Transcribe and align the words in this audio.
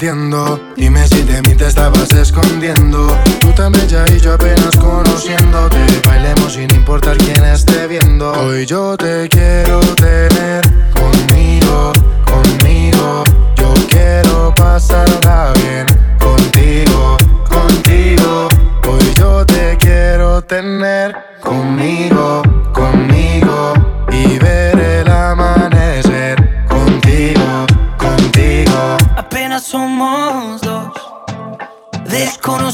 Dime 0.00 1.06
si 1.08 1.22
de 1.24 1.42
mí 1.42 1.54
te 1.54 1.66
estabas 1.66 2.10
escondiendo. 2.14 3.14
Tú 3.38 3.52
tan 3.52 3.70
bella 3.70 4.06
y 4.08 4.18
yo 4.18 4.32
apenas 4.32 4.74
conociéndote. 4.78 5.76
Bailemos 6.06 6.54
sin 6.54 6.74
importar 6.74 7.18
quién 7.18 7.44
esté 7.44 7.86
viendo. 7.86 8.32
Hoy 8.32 8.64
yo 8.64 8.96
te 8.96 9.28
quiero 9.28 9.78
tener 9.96 10.62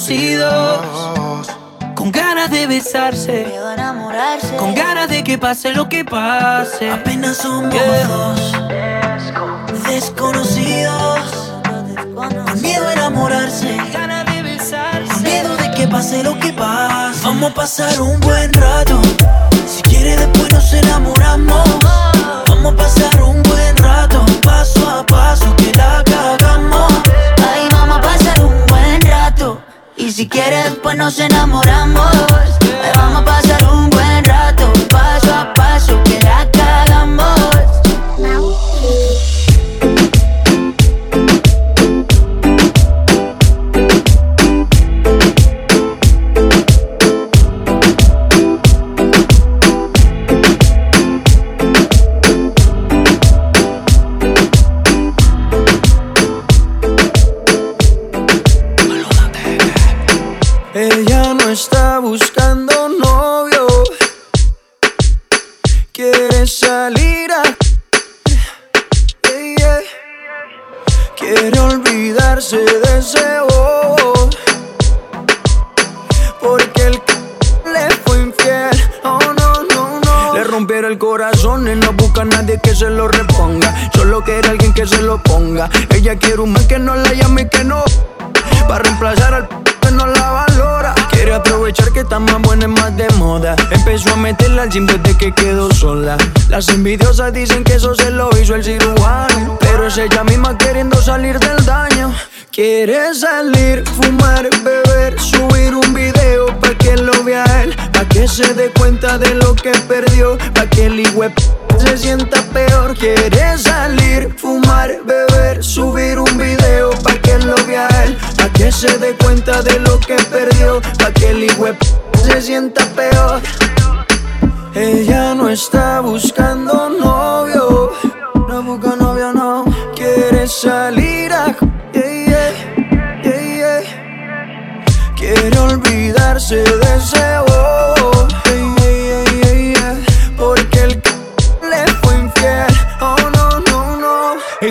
desconocidos 0.08 1.48
con 1.94 2.12
ganas 2.12 2.50
de 2.50 2.66
besarse, 2.66 3.46
Miedo 3.48 3.68
a 3.68 3.74
enamorarse. 3.74 4.56
con 4.56 4.74
ganas 4.74 5.08
de 5.08 5.24
que 5.24 5.38
pase 5.38 5.72
lo 5.72 5.88
que 5.88 6.04
pase. 6.04 6.90
Apenas 6.90 7.38
somos 7.38 7.72
Yeah. 7.74 8.06
dos 8.06 8.52
desconocidos. 9.88 11.20
Con 12.14 12.60
miedo 12.62 12.86
a 12.86 12.92
enamorarse. 12.92 13.76
Ganas 13.92 14.26
de 14.26 14.42
besarse. 14.42 15.20
Miedo 15.22 15.56
de 15.56 15.70
que 15.72 15.88
pase 15.88 16.22
lo 16.22 16.38
que 16.38 16.52
pase. 16.52 17.20
Vamos 17.24 17.50
a 17.50 17.54
pasar 17.54 18.00
un 18.00 18.20
buen 18.20 18.52
rato. 18.52 19.00
Si 19.66 19.82
quiere 19.82 20.16
después 20.16 20.52
nos 20.52 20.72
enamoramos. 20.72 21.68
Vamos 22.48 22.74
a 22.74 22.76
pasar 22.76 23.22
un 23.22 23.42
buen 23.42 23.76
rato. 23.78 24.24
Paso 24.42 24.88
a 24.88 25.04
paso 25.06 25.54
que 25.56 25.72
la 25.74 26.02
si 30.16 30.26
quieres, 30.26 30.64
después 30.64 30.96
nos 30.96 31.18
enamoramos. 31.20 32.10
Vamos 32.94 33.20
a 33.20 33.24
pasar 33.26 33.65
y 81.18 81.74
no 81.76 81.92
busca 81.94 82.22
a 82.22 82.24
nadie 82.26 82.60
que 82.62 82.74
se 82.74 82.90
lo 82.90 83.08
reponga. 83.08 83.74
Solo 83.94 84.22
quiere 84.22 84.50
alguien 84.50 84.74
que 84.74 84.86
se 84.86 85.00
lo 85.00 85.16
ponga. 85.22 85.70
Ella 85.94 86.16
quiere 86.16 86.42
un 86.42 86.52
man 86.52 86.68
que 86.68 86.78
no 86.78 86.94
la 86.94 87.10
llame 87.14 87.42
y 87.42 87.48
que 87.48 87.64
no. 87.64 87.82
Para 88.68 88.82
reemplazar 88.82 89.32
al 89.32 89.65
no 89.92 90.06
la 90.06 90.30
valora. 90.30 90.94
Quiere 91.10 91.34
aprovechar 91.34 91.92
que 91.92 92.00
está 92.00 92.18
más 92.18 92.40
buena 92.42 92.64
y 92.64 92.68
más 92.68 92.96
de 92.96 93.08
moda. 93.18 93.56
Empezó 93.70 94.12
a 94.12 94.16
meterla 94.16 94.62
al 94.62 94.70
gym 94.70 94.86
desde 94.86 95.16
que 95.16 95.32
quedó 95.32 95.72
sola. 95.72 96.16
Las 96.48 96.68
envidiosas 96.68 97.32
dicen 97.32 97.64
que 97.64 97.74
eso 97.74 97.94
se 97.94 98.10
lo 98.10 98.30
hizo 98.40 98.54
el 98.54 98.64
cirujano. 98.64 99.58
Pero 99.60 99.86
es 99.86 99.96
ella 99.98 100.24
misma 100.24 100.56
queriendo 100.58 101.00
salir 101.00 101.38
del 101.38 101.64
daño. 101.64 102.12
Quiere 102.56 103.14
salir, 103.14 103.84
fumar, 103.86 104.48
beber, 104.64 105.20
subir 105.20 105.74
un 105.74 105.92
video 105.92 106.46
pa' 106.58 106.74
que 106.78 106.96
lo 106.96 107.22
vea 107.22 107.44
él, 107.62 107.76
pa' 107.92 108.08
que 108.08 108.26
se 108.26 108.54
dé 108.54 108.70
cuenta 108.70 109.18
de 109.18 109.34
lo 109.34 109.54
que 109.54 109.72
perdió, 109.86 110.38
pa' 110.54 110.66
que 110.66 110.86
el 110.86 111.00
hijo 111.00 111.20
se 111.78 111.98
sienta 111.98 112.40
peor. 112.54 112.96
Quiere 112.96 113.58
salir, 113.58 114.34
fumar, 114.38 114.90
beber, 115.04 115.62
subir 115.62 116.18
un 116.18 116.38
video 116.38 116.92
pa' 117.02 117.16
que 117.16 117.38
lo 117.40 117.56
vea 117.66 117.88
él, 118.04 118.16
que 118.56 118.72
se 118.72 118.98
dé 118.98 119.14
cuenta 119.16 119.62
de 119.62 119.78
lo 119.80 119.98
que 120.00 120.16
perdió, 120.30 120.80
pa' 120.98 121.12
que 121.12 121.30
el 121.30 121.44
hijo 121.44 121.66
se 122.24 122.40
sienta 122.42 122.84
peor. 122.96 123.40
Ella 124.74 125.34
no 125.34 125.48
está 125.48 126.00
buscando 126.00 126.88
novio, 126.90 127.92
no 128.48 128.62
busca 128.62 128.96
novio, 128.96 129.32
no 129.32 129.64
quiere 129.94 130.46
salir 130.46 131.32
a. 131.32 131.56
yeah. 131.92 132.76
Quiere 135.16 135.58
olvidarse 135.58 136.56
de 136.56 136.96
ese 136.96 137.38
bobo, 137.48 137.95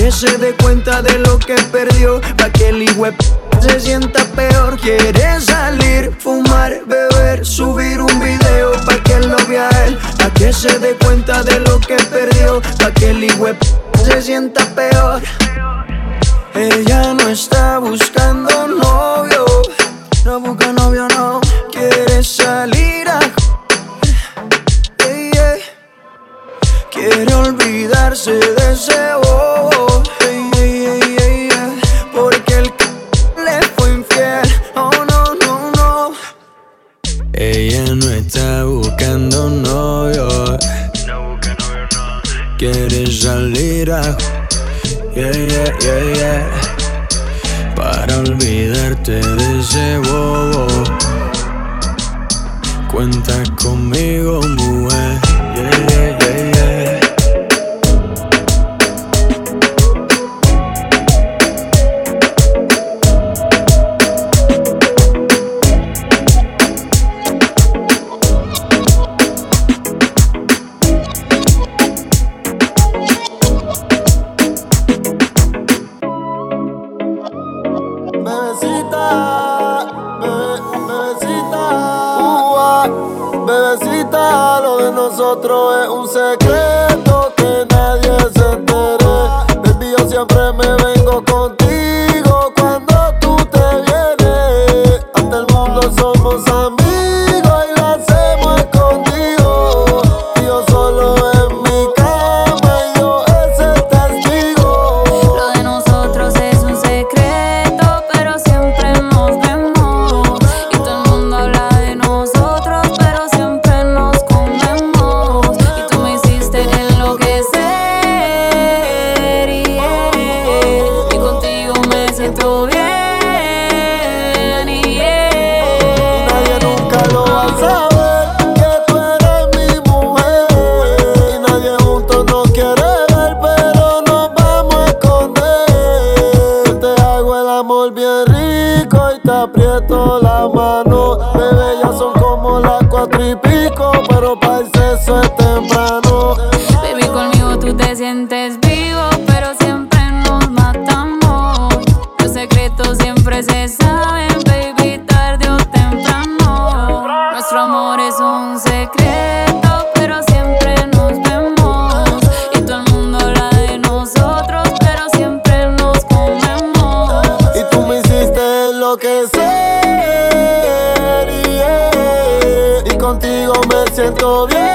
que 0.00 0.10
se 0.10 0.38
dé 0.38 0.54
cuenta 0.54 1.02
de 1.02 1.18
lo 1.18 1.38
que 1.38 1.56
perdió, 1.70 2.22
pa' 2.38 2.48
que 2.48 2.70
el 2.70 2.82
hijo 2.82 3.04
se 3.60 3.78
sienta 3.78 4.24
peor. 4.34 4.80
Quiere 4.80 5.38
salir, 5.42 6.16
fumar, 6.18 6.72
beber, 6.86 7.44
subir 7.44 8.00
un 8.00 8.18
video 8.18 8.72
pa' 8.86 8.96
que 9.02 9.20
lo 9.20 9.36
vea 9.46 9.68
él, 9.84 9.98
pa' 10.18 10.30
que 10.30 10.54
se 10.54 10.78
dé 10.78 10.96
cuenta 11.04 11.42
de 11.42 11.60
lo 11.60 11.78
que 11.80 11.96
perdió, 11.96 12.62
pa' 12.78 12.92
que 12.92 13.10
el 13.10 13.24
hijo 13.24 13.48
se 14.02 14.22
sienta 14.22 14.64
peor. 14.74 15.20
Ella 16.54 17.12
no 17.12 17.28
está 17.28 17.78
buscando 17.78 18.68
novio, 18.68 19.44
no 20.24 20.40
busca 20.40 20.72
novio, 20.72 21.06
no 21.08 21.42
quiere 21.70 22.24
salir 22.24 23.06
a. 23.06 23.20
Quiere 26.92 27.34
olvidarse 27.34 28.32
de 28.32 28.72
ese 28.72 28.99
la 140.18 140.48
mano. 140.48 141.18
Bebé, 141.34 141.78
ya 141.82 141.92
son 141.92 142.12
como 142.14 142.60
las 142.60 142.82
cuatro 142.88 143.24
y 143.24 143.34
pico, 143.36 143.92
pero 144.08 144.38
para 144.38 144.60
el 144.60 144.66
sexo 144.66 145.20
es 145.20 145.36
temprano. 145.36 146.36
Baby, 146.82 147.06
conmigo 147.12 147.58
tú 147.58 147.76
te 147.76 147.94
sientes 147.94 148.58
vivo, 148.60 149.08
pero 149.26 149.54
siempre 149.58 150.00
nos 150.24 150.50
matamos. 150.50 151.74
Los 152.18 152.32
secretos 152.32 152.98
siempre 152.98 153.42
se 153.42 153.68
saben. 153.68 154.09
siento 174.00 174.46
bien. 174.46 174.69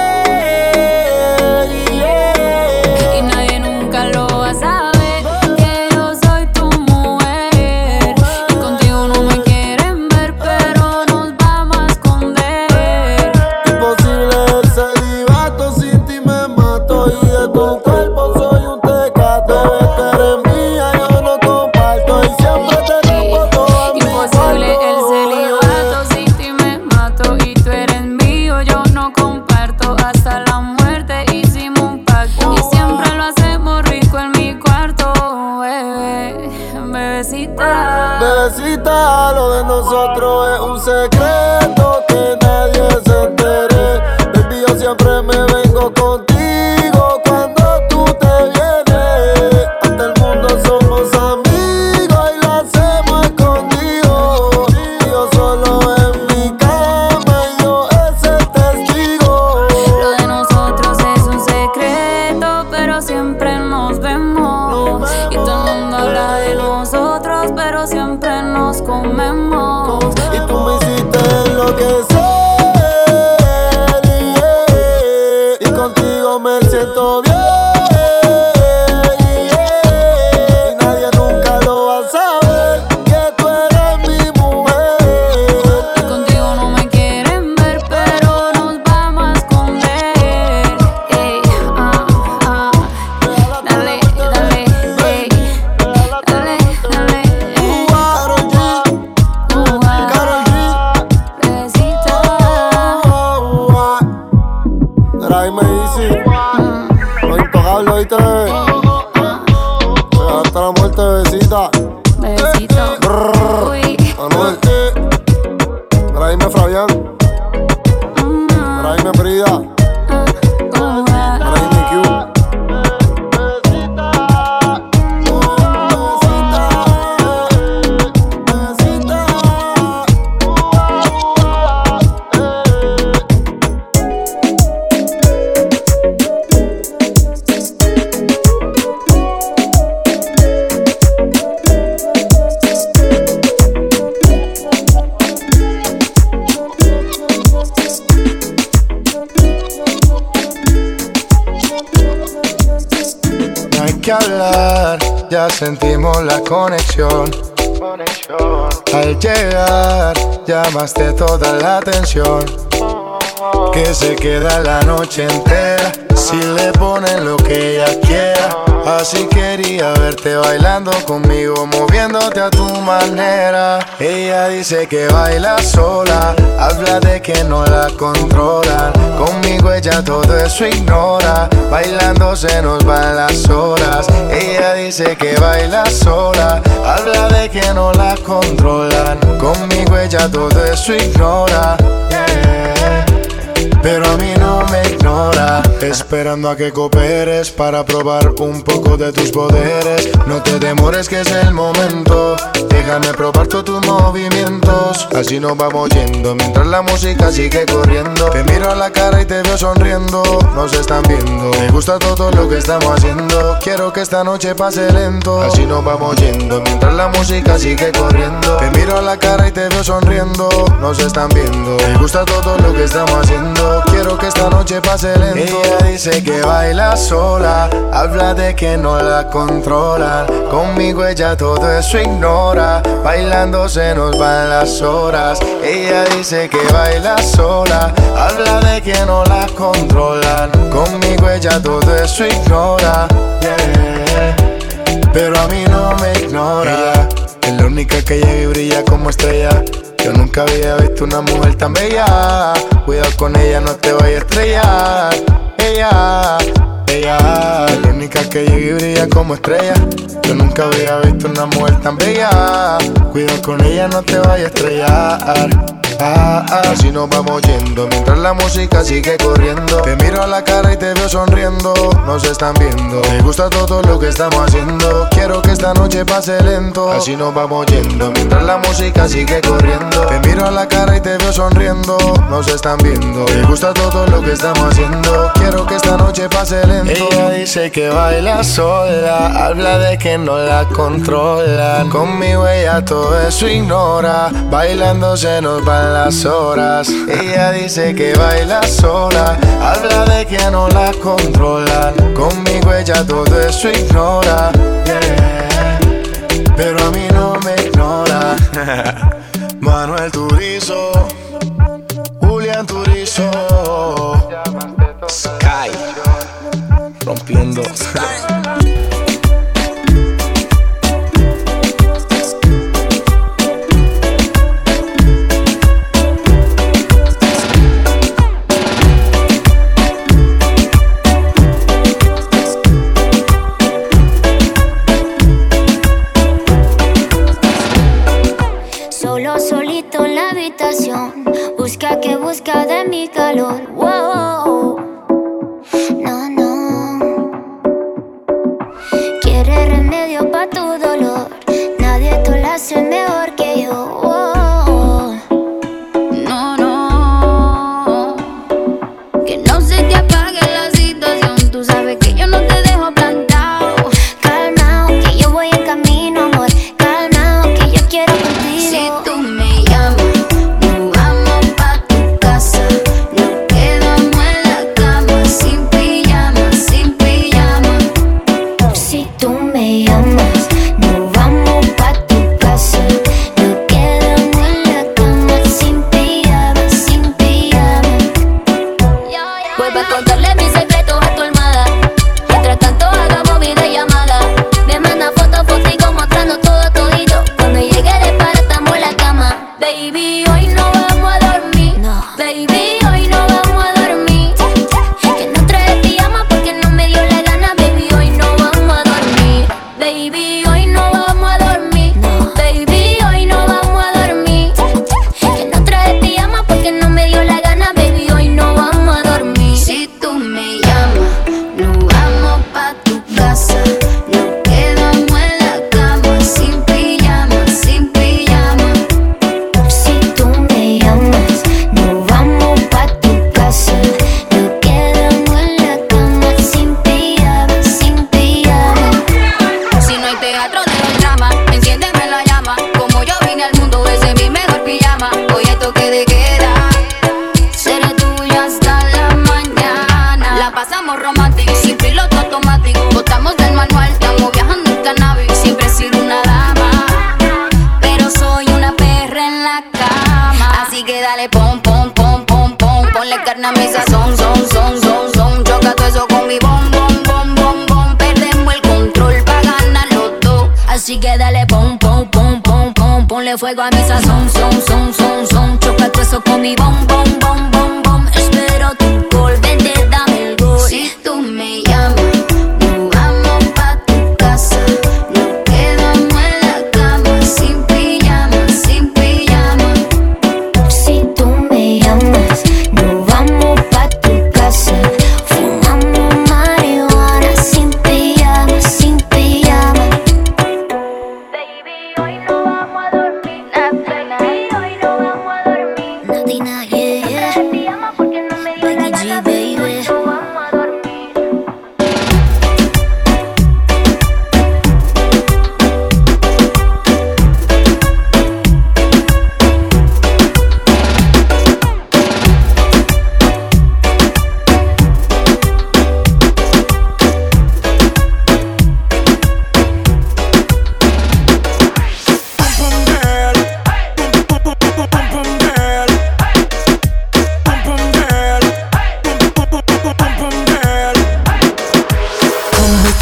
Dice 174.67 174.87
que 174.87 175.07
baila 175.09 175.61
sola, 175.61 176.35
habla 176.57 176.99
de 176.99 177.21
que 177.21 177.43
no 177.43 177.63
la 177.67 177.87
controlan. 177.99 178.93
Conmigo 179.15 179.71
ella 179.71 180.03
todo 180.03 180.35
eso 180.39 180.65
ignora, 180.65 181.47
bailando 181.69 182.35
se 182.35 182.63
nos 182.63 182.83
van 182.83 183.15
las 183.15 183.47
horas. 183.47 184.07
Ella 184.31 184.73
dice 184.73 185.15
que 185.17 185.35
baila 185.35 185.85
sola, 185.85 186.63
habla 186.83 187.27
de 187.27 187.47
que 187.51 187.75
no 187.75 187.93
la 187.93 188.15
controlan. 188.25 189.19
Conmigo 189.37 189.99
ella 189.99 190.27
todo 190.31 190.65
eso 190.65 190.95
ignora. 190.95 191.77
Pero 193.83 194.03
a 194.07 194.17
mí 194.17 194.33
esperando 195.81 196.49
a 196.49 196.55
que 196.55 196.71
cooperes 196.71 197.51
para 197.51 197.85
probar 197.85 198.33
un 198.39 198.61
poco 198.63 198.97
de 198.97 199.11
tus 199.11 199.31
poderes. 199.31 200.09
No 200.27 200.41
te 200.41 200.59
demores 200.59 201.07
que 201.07 201.21
es 201.21 201.31
el 201.31 201.53
momento, 201.53 202.35
déjame 202.69 203.13
probar 203.13 203.47
todos 203.47 203.65
tus 203.65 203.85
movimientos. 203.85 205.07
Así 205.15 205.39
nos 205.39 205.57
vamos 205.57 205.89
yendo 205.89 206.35
mientras 206.35 206.67
la 206.67 206.81
música 206.81 207.31
sigue 207.31 207.65
corriendo. 207.65 208.29
Te 208.29 208.43
miro 208.43 208.71
a 208.71 208.75
la 208.75 208.91
cara 208.91 209.21
y 209.21 209.25
te 209.25 209.41
veo 209.41 209.57
sonriendo, 209.57 210.23
nos 210.55 210.73
están 210.73 211.03
viendo. 211.03 211.51
Me 211.59 211.69
gusta 211.69 211.99
todo 211.99 212.31
lo 212.31 212.49
que 212.49 212.57
estamos 212.57 212.91
haciendo, 212.91 213.57
quiero 213.63 213.93
que 213.93 214.01
esta 214.01 214.23
noche 214.23 214.55
pase 214.55 214.91
lento. 214.91 215.41
Así 215.41 215.65
nos 215.65 215.83
vamos 215.83 216.15
yendo 216.17 216.61
mientras 216.61 216.93
la 216.93 217.07
música 217.09 217.57
sigue 217.57 217.91
corriendo. 217.91 218.57
Te 218.57 218.71
miro 218.71 218.97
a 218.97 219.01
la 219.01 219.17
cara 219.17 219.47
y 219.47 219.51
te 219.51 219.69
veo 219.69 219.83
sonriendo, 219.83 220.49
nos 220.81 220.99
están 220.99 221.29
viendo. 221.29 221.77
Me 221.87 221.97
gusta 221.97 222.25
todo 222.25 222.57
lo 222.57 222.73
que 222.73 222.83
estamos 222.83 223.13
haciendo 223.13 223.84
quiero 223.95 224.17
que 224.17 224.27
esta 224.27 224.49
noche 224.49 224.81
pase 224.81 225.17
lento. 225.17 225.61
Ella 225.63 225.77
dice 225.89 226.23
que 226.23 226.41
baila 226.41 226.97
sola, 226.97 227.69
habla 227.93 228.33
de 228.33 228.53
que 228.55 228.77
no 228.77 229.01
la 229.01 229.27
controlan. 229.29 230.27
Conmigo 230.51 231.05
ella 231.05 231.35
todo 231.37 231.71
eso 231.71 231.97
ignora, 231.99 232.83
bailando 233.03 233.69
se 233.69 233.95
nos 233.95 234.17
van 234.17 234.49
las 234.49 234.81
horas. 234.81 235.39
Ella 235.63 236.03
dice 236.15 236.49
que 236.49 236.61
baila 236.73 237.17
sola, 237.21 237.93
habla 238.17 238.59
de 238.59 238.81
que 238.81 239.05
no 239.05 239.23
la 239.23 239.47
controlan. 239.55 240.51
Conmigo 240.69 241.29
ella 241.29 241.61
todo 241.61 241.95
eso 241.95 242.25
ignora, 242.25 243.07
pero 245.13 245.39
a 245.39 245.47
mí 245.47 245.63
no 245.69 245.95
me 246.01 246.11
ignora. 246.19 247.07
es 247.41 247.53
la 247.53 247.65
única 247.65 248.01
que 248.03 248.17
llega 248.17 248.41
y 248.41 248.45
brilla 248.47 248.83
como 248.83 249.09
estrella. 249.09 249.63
Yo 250.05 250.13
nunca 250.13 250.43
había 250.43 250.75
visto 250.75 251.03
una 251.03 251.21
mujer 251.21 251.55
tan 251.55 251.73
bella. 251.73 252.53
Cuidado 252.85 253.09
con 253.17 253.35
ella, 253.35 253.59
no 253.59 253.75
te 253.75 253.91
vayas 253.91 254.21
a 254.21 254.25
estrellar. 254.27 255.15
Ella, 255.57 256.37
ella, 256.85 257.17
la 257.81 257.89
única 257.89 258.29
que 258.29 258.45
llega 258.45 258.55
y 258.55 258.73
brilla 258.73 259.09
como 259.09 259.33
estrella. 259.33 259.73
Yo 260.21 260.35
nunca 260.35 260.65
había 260.65 260.97
visto 260.97 261.27
una 261.27 261.47
mujer 261.47 261.81
tan 261.81 261.97
bella. 261.97 262.77
Cuidado 263.11 263.41
con 263.41 263.65
ella, 263.65 263.87
no 263.87 264.03
te 264.03 264.19
vayas 264.19 264.43
a 264.43 264.45
estrellar. 264.45 265.84
Ah, 265.99 266.45
ah, 266.49 266.73
nos 266.91 267.09
vamos 267.09 267.41
yendo 267.43 267.87
mientras 267.87 268.17
la 268.17 268.33
música 268.33 268.83
sigue 268.83 269.17
corriendo. 269.17 269.81
Te 269.81 269.95
miro 269.97 270.23
a 270.23 270.27
la 270.27 270.43
cara 270.43 270.73
y 270.73 270.77
te 270.77 270.93
veo 270.93 271.07
sonriendo. 271.09 271.73
Nos 272.05 272.23
están 272.23 272.53
viendo. 272.55 273.01
Me 273.11 273.21
gusta 273.21 273.49
todo 273.49 273.81
lo 273.81 273.99
que 273.99 274.09
estamos 274.09 274.39
haciendo. 274.39 275.07
Quiero 275.11 275.41
que 275.41 275.51
esta 275.51 275.73
noche 275.73 276.05
pase 276.05 276.41
lento. 276.43 276.91
Así 276.91 277.15
nos 277.15 277.33
vamos 277.33 277.65
yendo 277.67 278.11
mientras 278.11 278.43
la 278.43 278.57
música 278.57 279.07
sigue 279.07 279.41
corriendo. 279.41 280.05
Te 280.07 280.19
miro 280.27 280.45
a 280.45 280.51
la 280.51 280.67
cara 280.67 280.97
y 280.97 281.01
te 281.01 281.17
veo 281.17 281.31
sonriendo. 281.31 281.97
Nos 282.29 282.47
están 282.47 282.77
viendo. 282.77 283.25
Me 283.25 283.43
gusta 283.43 283.73
todo 283.73 284.05
lo 284.07 284.21
que 284.21 284.33
estamos 284.33 284.71
haciendo. 284.71 285.31
Quiero 285.35 285.65
que 285.65 285.75
esta 285.75 285.97
noche 285.97 286.29
pase 286.29 286.65
lento. 286.65 287.09
Ella 287.11 287.29
dice 287.29 287.71
que 287.71 287.89
baila 287.89 288.43
sola. 288.43 289.45
Habla 289.45 289.77
de 289.79 289.97
que 289.97 290.17
no 290.17 290.37
la 290.37 290.65
controlan. 290.65 291.89
Conmigo 291.89 292.47
ella 292.47 292.83
todo 292.83 293.19
eso 293.19 293.47
ignora. 293.47 294.29
Bailando 294.49 295.15
se 295.17 295.41
nos 295.41 295.67
va 295.67 295.84
las 295.93 296.25
horas. 296.25 296.89
Ella 296.89 297.51
dice 297.51 297.93
que 297.95 298.13
baila 298.13 298.63
sola, 298.63 299.37
habla 299.61 300.05
de 300.05 300.25
que 300.25 300.39
no 300.51 300.67
la 300.69 300.91
controlan. 300.93 301.93
Conmigo 302.13 302.73
ella 302.73 303.05
todo 303.05 303.39
eso 303.39 303.69
ignora, 303.69 304.51
pero 306.55 306.85
a 306.85 306.91
mí 306.91 307.07
no 307.13 307.33
me 307.43 307.55
ignora. 307.65 308.35
Manuel 309.59 310.11
Turizo, 310.11 310.91
Julián 312.21 312.65
Turizo, 312.65 313.29
fuego 473.37 473.61
a 473.61 473.69
mi 473.69 473.77
son, 473.87 474.14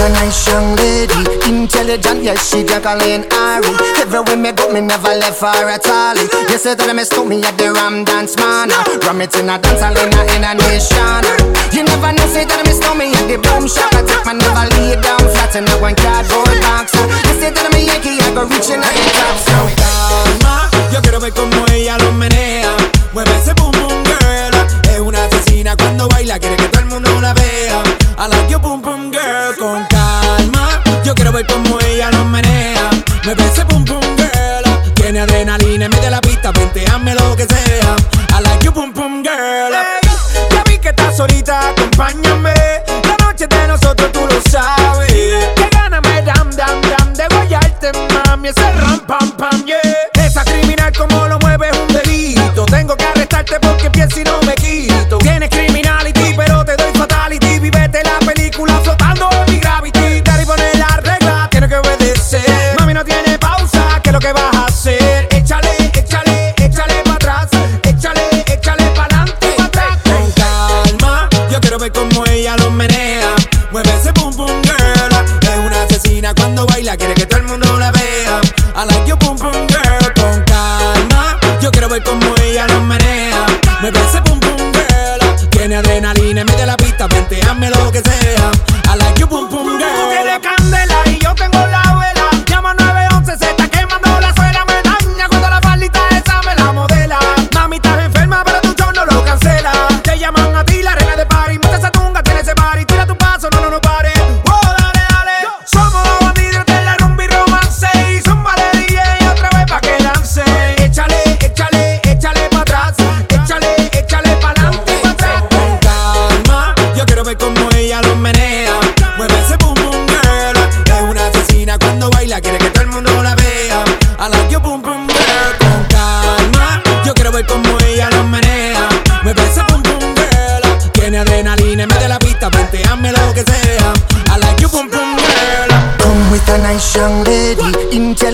a 0.03 0.09
nice 0.19 0.47
young 0.47 0.75
lady, 0.75 1.23
intelligent, 1.47 2.23
yes, 2.23 2.51
she 2.51 2.63
Jacqueline 2.63 3.23
Ari. 3.31 3.71
Everywhere 4.03 4.35
me 4.35 4.51
go, 4.51 4.67
me 4.71 4.81
never 4.81 5.15
left 5.15 5.39
her 5.39 5.69
at 5.71 5.87
all. 5.87 6.17
You 6.51 6.57
say 6.59 6.75
that 6.75 6.91
me 6.91 7.03
stole 7.07 7.25
me 7.25 7.39
at 7.43 7.55
the 7.55 7.71
Ram 7.71 8.03
Dance 8.03 8.35
Man. 8.35 8.69
Ram 9.07 9.21
it 9.21 9.33
in 9.39 9.47
a 9.47 9.55
dance 9.55 9.79
hall 9.79 9.95
in 9.95 10.11
a, 10.11 10.21
in 10.35 10.43
a 10.43 10.51
nation. 10.59 11.23
You 11.71 11.87
never 11.87 12.11
know, 12.11 12.27
say 12.35 12.43
that 12.43 12.61
me 12.67 12.73
stole 12.75 12.99
me 12.99 13.15
at 13.15 13.25
the 13.31 13.39
Boom 13.39 13.63
Shop. 13.63 13.95
I 13.95 14.03
take 14.03 14.25
my 14.27 14.35
never 14.35 14.67
lay 14.75 14.99
down 14.99 15.23
flat 15.31 15.55
in 15.55 15.63
a 15.71 15.75
one 15.79 15.95
cardboard 15.95 16.51
box. 16.59 16.91
You 16.99 17.39
say 17.39 17.51
that 17.55 17.69
me 17.71 17.87
Yankee, 17.87 18.19
I 18.19 18.27
go 18.35 18.43
reaching 18.43 18.83
out 18.83 18.91
the 18.91 19.07
top. 19.15 19.37
So 19.39 19.57
calma. 19.79 20.67
Yo 20.91 20.99
quiero 20.99 21.19
ver 21.23 21.31
cómo 21.31 21.63
ella 21.71 21.97
lo 22.03 22.11
menea. 22.11 22.75
Mueve 23.13 23.31
ese 23.39 23.55
ver 31.33 31.47
cómo 31.47 31.79
ella 31.79 32.11
lo 32.11 32.25
menea. 32.25 32.89
Mueve 33.25 33.43
ese 33.45 33.63
boom 33.63 33.83
boom 33.83 34.01
girl. 34.17 34.93
Tiene 34.93 35.19
adrenalina 35.19 35.89
de 35.89 36.09
la 36.11 36.21
pista, 36.21 36.51
venteame 36.51 37.15
lo 37.15 37.35
que 37.35 37.45
sea. 37.45 37.95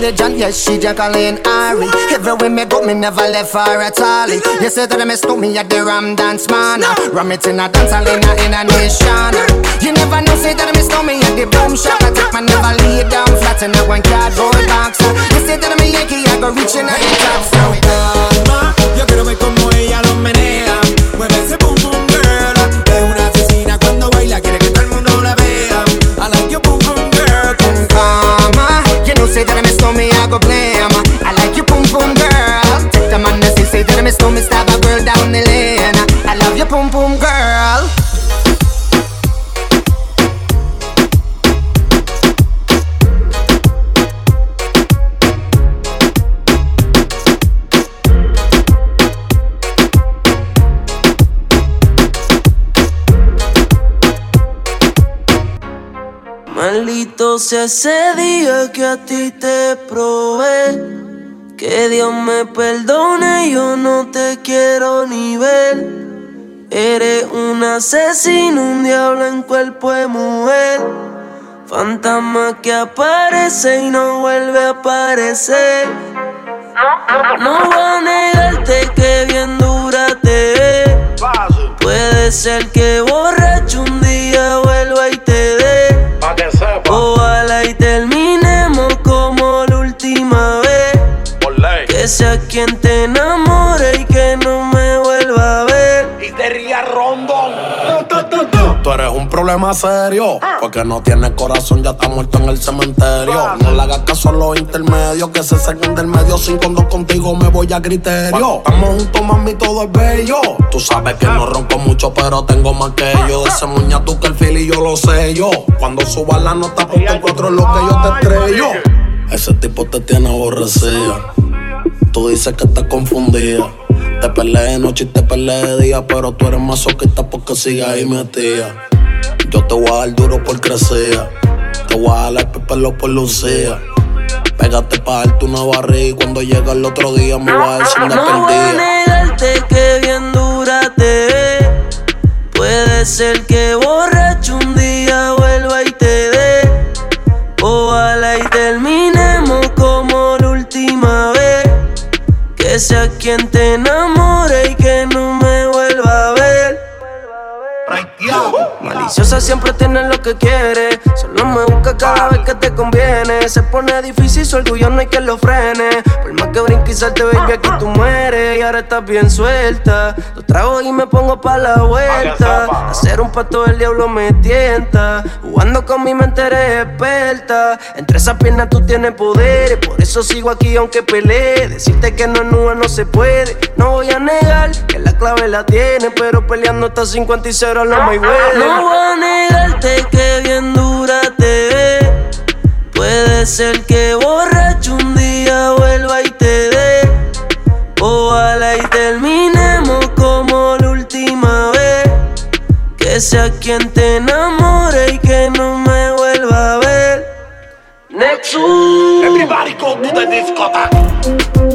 Intelligent, 0.00 0.38
yes, 0.38 0.64
she 0.64 0.78
Jacqueline 0.78 1.38
Ari. 1.44 1.86
Everywhere 2.12 2.48
me 2.48 2.64
go, 2.64 2.80
me 2.80 2.94
never 2.94 3.20
left 3.28 3.52
for 3.52 3.60
at 3.60 4.00
all. 4.00 4.28
You 4.28 4.70
say 4.70 4.86
that 4.86 5.06
me 5.06 5.14
stole 5.14 5.36
me 5.36 5.56
at 5.58 5.68
the 5.68 5.84
Ram 5.84 6.16
Dance 6.16 6.48
Man. 6.48 6.80
Ram 7.12 7.32
it 7.32 7.46
in 7.46 7.60
a 7.60 7.68
dance 7.68 7.92
hall 7.92 8.08
in 8.08 8.24
a, 8.24 8.32
in 8.40 8.56
a 8.56 8.64
nation. 8.64 9.36
You 9.84 9.92
never 9.92 10.20
know, 10.24 10.36
say 10.40 10.56
that 10.56 10.72
me 10.72 10.80
stole 10.80 11.04
me 11.04 11.20
at 11.20 11.36
the 11.36 11.44
Boom 11.44 11.76
Shop. 11.76 12.00
I 12.00 12.10
take 12.16 12.32
my 12.32 12.40
never 12.40 12.72
lay 12.80 13.04
down 13.12 13.28
flat 13.44 13.60
in 13.60 13.76
a 13.76 13.82
one 13.84 14.00
cardboard 14.00 14.64
box. 14.72 15.04
You 15.36 15.40
say 15.44 15.60
that 15.60 15.76
me 15.76 15.92
Yankee, 15.92 16.24
I 16.24 16.40
go 16.40 16.48
reaching 16.48 16.88
out 16.88 16.96
the 16.96 17.12
top. 17.20 17.44
So 17.52 17.60
calma, 17.84 18.72
yo 18.96 19.04
quiero 19.04 19.24
ver 19.28 19.36
cómo 19.36 19.68
ella 19.76 20.00
lo 20.08 20.16
menea. 20.24 20.80
Mueve 21.20 21.36
ese 21.44 21.60
boom 21.60 21.79
know, 29.80 29.92
me 29.92 30.10
I 30.10 30.26
go 30.28 30.38
blame. 30.38 30.92
I 31.24 31.32
like 31.36 31.56
you, 31.56 31.64
boom 31.64 31.82
boom 31.92 32.14
girl. 32.14 32.78
Take 32.92 33.10
the 33.10 33.18
man 33.18 33.40
that 33.40 33.56
say, 33.56 33.64
say 33.64 33.82
that 33.82 34.04
me 34.04 34.10
stole 34.10 34.30
me, 34.32 34.40
stab 34.40 34.68
a 34.68 34.76
girl 34.80 35.00
down 35.04 35.32
the 35.32 35.42
lane. 35.44 35.96
I 36.28 36.36
love 36.36 36.56
you, 36.56 36.66
boom 36.66 36.90
boom 36.90 37.18
girl. 37.18 37.49
Maldito 56.80 57.38
sea 57.38 57.64
ese 57.64 58.14
día 58.16 58.72
que 58.72 58.86
a 58.86 58.96
ti 59.04 59.32
te 59.32 59.76
probé. 59.86 61.52
Que 61.58 61.90
Dios 61.90 62.10
me 62.10 62.46
perdone, 62.46 63.50
yo 63.50 63.76
no 63.76 64.06
te 64.10 64.38
quiero 64.42 65.06
ni 65.06 65.36
ver. 65.36 65.76
Eres 66.70 67.24
un 67.24 67.62
asesino, 67.62 68.62
un 68.62 68.82
diablo 68.82 69.26
en 69.26 69.42
cuerpo 69.42 69.92
de 69.92 70.06
mujer. 70.06 70.80
Fantasma 71.66 72.62
que 72.62 72.72
aparece 72.72 73.82
y 73.82 73.90
no 73.90 74.20
vuelve 74.20 74.64
a 74.64 74.70
aparecer. 74.70 75.86
No 77.40 77.58
voy 77.62 77.74
a 77.76 78.00
negarte 78.00 78.90
que 78.96 79.26
bien 79.28 79.58
dura 79.58 80.06
te. 80.22 80.96
Puede 81.82 82.10
Puede 82.30 82.32
ser 82.32 82.70
que 82.70 83.00
borracho 83.02 83.82
un 83.82 84.00
día 84.00 84.60
vuelva 84.60 85.08
y 85.10 85.16
te 85.16 85.56
dé. 85.56 85.90
Que 92.10 92.16
sea 92.16 92.40
quien 92.40 92.76
te 92.80 93.04
enamore 93.04 94.00
y 94.00 94.04
que 94.04 94.36
no 94.44 94.64
me 94.64 94.98
vuelva 94.98 95.60
a 95.60 95.64
ver. 95.64 96.18
Y 96.20 96.32
te 96.32 96.50
ría 96.50 96.82
rondón. 96.82 97.52
Tú 98.82 98.90
eres 98.90 99.12
un 99.12 99.28
problema 99.28 99.72
serio. 99.74 100.40
Porque 100.60 100.84
no 100.84 101.02
tienes 101.02 101.30
corazón, 101.30 101.84
ya 101.84 101.90
está 101.90 102.08
muerto 102.08 102.38
en 102.38 102.48
el 102.48 102.58
cementerio. 102.58 103.54
No 103.62 103.70
le 103.70 103.82
hagas 103.82 103.98
caso 103.98 104.30
a 104.30 104.32
los 104.32 104.58
intermedios 104.58 105.30
que 105.30 105.44
se 105.44 105.56
sacan 105.56 105.94
del 105.94 106.08
medio. 106.08 106.36
Sin 106.36 106.56
cuando 106.56 106.88
contigo 106.88 107.36
me 107.36 107.46
voy 107.46 107.72
a 107.72 107.80
criterio. 107.80 108.56
Estamos 108.56 108.88
juntos, 108.88 109.22
mami, 109.22 109.54
todo 109.54 109.84
es 109.84 109.92
bello. 109.92 110.40
Tú 110.68 110.80
sabes 110.80 111.14
que 111.14 111.26
no 111.26 111.46
ronco 111.46 111.78
mucho, 111.78 112.12
pero 112.12 112.42
tengo 112.44 112.74
más 112.74 112.90
que 112.94 113.12
yo. 113.28 113.44
De 113.44 113.50
ese 113.50 113.66
muña 113.66 114.04
tú 114.04 114.18
que 114.18 114.26
el 114.26 114.34
fili 114.34 114.66
yo 114.66 114.80
lo 114.80 114.96
sé 114.96 115.32
yo. 115.32 115.48
Cuando 115.78 116.04
subas 116.04 116.42
la 116.42 116.54
nota, 116.54 116.88
cuatro 117.22 117.46
es 117.46 117.52
lo 117.52 117.72
que 117.72 117.80
yo 117.88 118.02
te 118.02 118.08
estrello. 118.26 118.66
Ese 119.30 119.54
tipo 119.54 119.84
te 119.84 120.00
tiene 120.00 120.28
aborrecida. 120.28 121.34
Tú 122.12 122.28
dices 122.28 122.54
que 122.54 122.64
estás 122.64 122.84
confundida. 122.84 123.66
Te 124.20 124.28
peleé 124.30 124.72
de 124.72 124.78
noche 124.78 125.04
y 125.04 125.06
te 125.08 125.22
peleé 125.22 125.64
de 125.64 125.82
día, 125.82 126.06
pero 126.06 126.32
tú 126.32 126.46
eres 126.48 126.60
masoquista 126.60 127.28
porque 127.28 127.54
sigues 127.54 127.86
ahí 127.86 128.04
metida. 128.04 128.74
Yo 129.50 129.64
te 129.64 129.74
voy 129.74 129.86
a 129.88 129.96
dar 129.98 130.14
duro 130.14 130.42
por 130.42 130.60
crecer. 130.60 131.30
Te 131.88 131.94
voy 131.96 132.10
a 132.10 132.30
dar 132.32 132.50
el 132.54 132.62
pelo 132.62 132.96
por 132.98 133.10
lucía. 133.10 133.78
Pégate 134.58 134.98
pa' 135.00 135.24
darte 135.24 135.44
una 135.46 135.62
barriga 135.62 136.08
y 136.08 136.12
cuando 136.14 136.42
llega 136.42 136.72
el 136.72 136.84
otro 136.84 137.14
día 137.14 137.38
me 137.38 137.52
voy 137.52 137.62
a 137.66 137.78
decir 137.78 137.98
No 138.00 138.08
voy 138.08 138.14
a 138.18 138.46
perdida. 138.46 138.72
negarte 138.74 139.64
que 139.68 140.00
bien 140.02 140.32
dura 140.32 140.92
te 140.96 141.02
ve. 141.02 141.70
Puede 142.52 143.06
ser 143.06 143.46
que 143.46 143.74
borracho 143.76 144.56
un 144.56 144.74
día 144.74 145.32
sea 152.80 153.10
quien 153.18 153.46
te 153.50 153.74
enamore 153.74 154.70
y 154.70 154.74
que 154.74 155.06
no 155.12 155.39
Maliciosa 159.10 159.40
siempre 159.40 159.72
tiene 159.72 160.04
lo 160.04 160.22
que 160.22 160.36
quiere. 160.36 161.00
Solo 161.16 161.44
me 161.44 161.64
busca 161.64 161.96
cada 161.96 162.28
vez 162.28 162.42
que 162.42 162.54
te 162.54 162.72
conviene. 162.72 163.48
Se 163.48 163.60
pone 163.60 164.00
difícil, 164.02 164.46
su 164.46 164.58
orgullo 164.58 164.88
no 164.88 165.00
hay 165.00 165.08
que 165.08 165.20
lo 165.20 165.36
frene. 165.36 166.00
Por 166.22 166.32
más 166.34 166.50
que 166.50 166.60
brinque 166.60 166.92
y 166.92 166.94
salte, 166.94 167.24
baby, 167.24 167.54
aquí 167.54 167.68
tú 167.80 167.88
mueres. 167.88 168.58
Y 168.58 168.62
ahora 168.62 168.78
estás 168.78 169.04
bien 169.04 169.28
suelta. 169.28 170.14
Los 170.36 170.46
trago 170.46 170.80
y 170.80 170.92
me 170.92 171.08
pongo 171.08 171.40
pa' 171.40 171.58
la 171.58 171.82
vuelta. 171.82 172.66
Hacer 172.88 173.20
un 173.20 173.32
pato 173.32 173.64
del 173.64 173.78
diablo 173.78 174.08
me 174.08 174.32
tienta. 174.34 175.24
Jugando 175.42 175.84
con 175.84 176.04
mi 176.04 176.14
mente 176.14 176.42
eres 176.42 176.86
experta. 176.86 177.80
Entre 177.96 178.18
esas 178.18 178.36
piernas 178.36 178.68
tú 178.70 178.86
tienes 178.86 179.14
poder. 179.14 179.80
Por 179.80 180.00
eso 180.00 180.22
sigo 180.22 180.50
aquí 180.50 180.76
aunque 180.76 181.02
pelee. 181.02 181.66
Decirte 181.66 182.14
que 182.14 182.28
no 182.28 182.42
es 182.42 182.44
nube 182.44 182.76
no 182.76 182.88
se 182.88 183.06
puede. 183.06 183.58
No 183.74 183.90
voy 183.90 184.08
a 184.12 184.20
negar 184.20 184.70
que 184.86 185.00
la 185.00 185.18
clave 185.18 185.48
la 185.48 185.66
tiene. 185.66 186.12
Pero 186.12 186.46
peleando 186.46 186.86
hasta 186.86 187.04
50 187.04 187.48
y 187.48 187.52
0 187.52 187.84
no 187.86 188.04
me 188.04 188.16
huele. 188.16 188.99
No 189.00 189.06
voy 189.06 189.12
a 189.12 189.16
negarte 189.16 190.06
que 190.10 190.40
bien 190.44 190.74
dura 190.74 191.20
te 191.38 191.68
ve. 191.72 192.32
Puede 192.92 193.46
ser 193.46 193.80
que 193.86 194.14
borracho 194.14 194.94
un 194.94 195.14
día 195.14 195.72
vuelva 195.72 196.20
y 196.20 196.30
te 196.32 196.68
dé. 196.68 197.10
Ojalá 198.02 198.76
y 198.76 198.82
terminemos 198.88 200.06
como 200.10 200.76
la 200.78 200.90
última 200.90 201.70
vez. 201.70 202.10
Que 202.98 203.20
sea 203.20 203.50
quien 203.52 203.90
te 203.90 204.16
enamore 204.16 205.14
y 205.14 205.18
que 205.18 205.50
no 205.56 205.78
me 205.78 206.12
vuelva 206.12 206.74
a 206.74 206.78
ver. 206.78 207.26
Nexus. 208.10 209.24
Everybody 209.24 209.74
go 209.80 209.96
to 209.96 210.12
the 210.12 210.26
discotheque. 210.26 211.69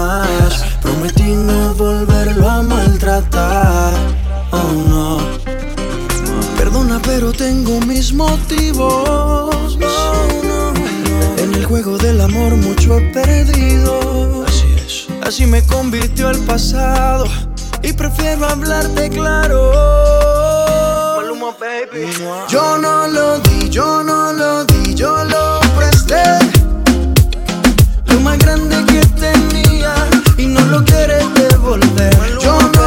más. 0.00 0.64
Prometí 0.82 1.34
no 1.34 1.74
volverlo 1.74 2.48
a 2.48 2.62
maltratar. 2.62 3.92
Oh 4.52 4.72
no. 4.88 5.18
Perdona, 6.56 7.00
pero 7.04 7.32
tengo 7.32 7.80
mis 7.80 8.12
motivos. 8.12 9.76
No, 9.78 10.12
no. 10.50 10.74
En 11.42 11.54
el 11.54 11.64
juego 11.64 11.98
del 11.98 12.20
amor 12.20 12.52
mucho 12.56 12.98
he 12.98 13.02
perdido. 13.12 14.44
Así 14.46 14.68
es. 14.84 15.06
Así 15.26 15.46
me 15.46 15.62
convirtió 15.66 16.30
el 16.30 16.38
pasado. 16.40 17.24
Y 17.82 17.92
prefiero 17.92 18.46
hablarte 18.46 19.08
claro. 19.10 19.60
Maluma, 21.16 21.50
baby. 21.58 22.10
Yo 22.48 22.78
no 22.78 23.06
lo 23.08 23.38
di, 23.38 23.70
yo 23.70 24.02
no 24.02 24.32
lo 24.32 24.64
di, 24.64 24.94
yo 24.94 25.24
lo 25.24 25.60
presté. 25.76 26.39
lo 30.70 30.84
quieres 30.84 31.24
devolver. 31.34 32.38
Yo 32.42 32.58
no 32.74 32.79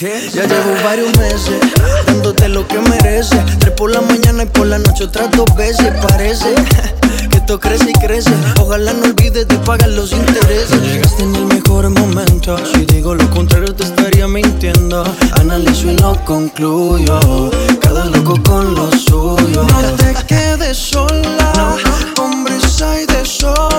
Ya 0.00 0.46
llevo 0.46 0.82
varios 0.82 1.14
meses 1.18 1.60
dándote 2.06 2.48
lo 2.48 2.66
que 2.66 2.78
mereces. 2.78 3.38
Tres 3.58 3.72
por 3.72 3.90
la 3.90 4.00
mañana 4.00 4.44
y 4.44 4.46
por 4.46 4.66
la 4.66 4.78
noche 4.78 5.04
otras 5.04 5.30
dos 5.32 5.54
veces. 5.56 5.92
Parece 6.08 6.54
que 7.30 7.36
esto 7.36 7.60
crece 7.60 7.90
y 7.90 7.92
crece. 8.00 8.30
Ojalá 8.58 8.94
no 8.94 9.04
olvides 9.04 9.46
de 9.46 9.56
pagar 9.58 9.90
los 9.90 10.12
intereses. 10.12 10.80
Llegaste 10.80 11.22
en 11.24 11.34
el 11.34 11.44
mejor 11.44 11.90
momento. 11.90 12.56
Si 12.64 12.86
digo 12.86 13.14
lo 13.14 13.28
contrario, 13.28 13.74
te 13.74 13.84
estaría 13.84 14.26
mintiendo. 14.26 15.04
Analizo 15.38 15.90
y 15.90 15.96
no 15.96 16.16
concluyo. 16.24 17.50
Cada 17.82 18.06
loco 18.06 18.42
con 18.42 18.74
lo 18.74 18.90
suyo. 18.92 19.64
No 19.64 19.96
te 19.96 20.14
quedes 20.26 20.78
sola, 20.78 21.76
hombres 22.18 22.80
hay 22.80 23.04
de 23.04 23.26
sol. 23.26 23.69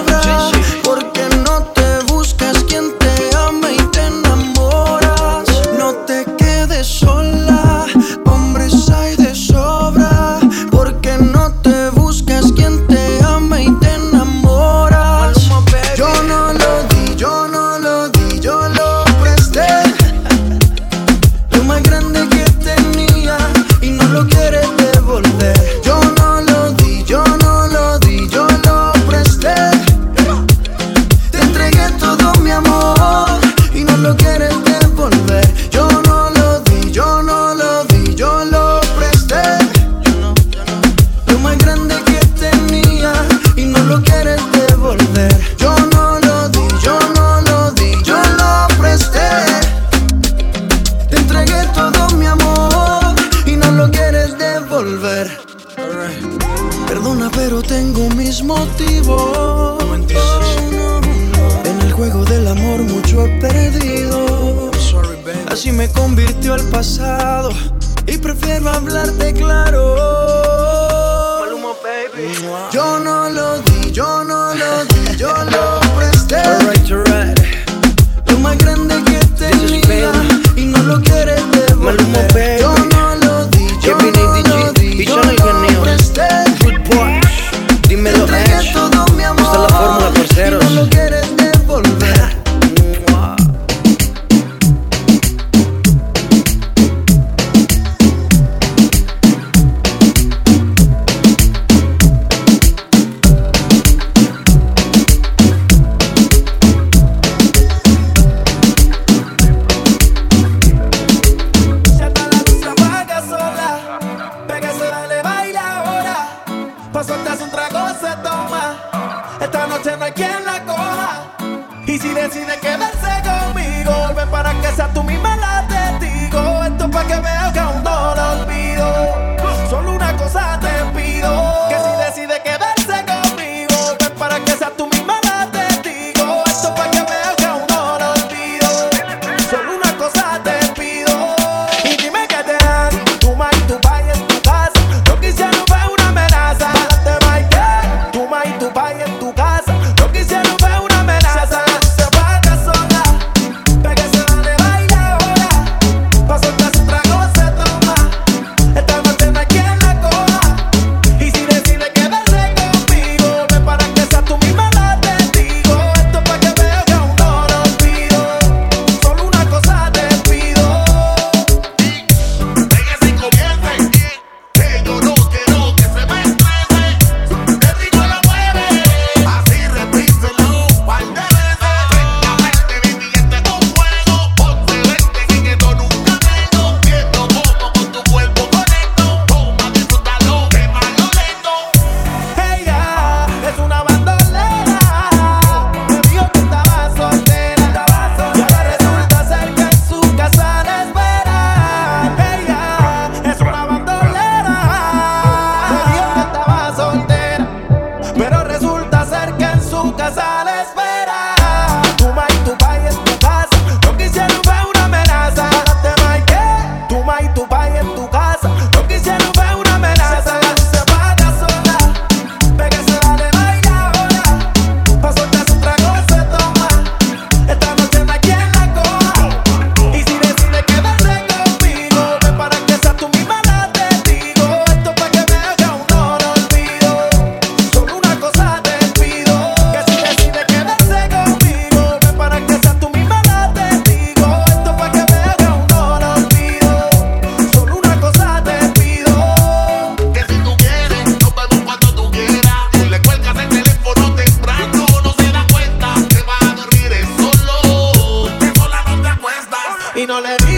no 260.11 260.19
le 260.19 260.50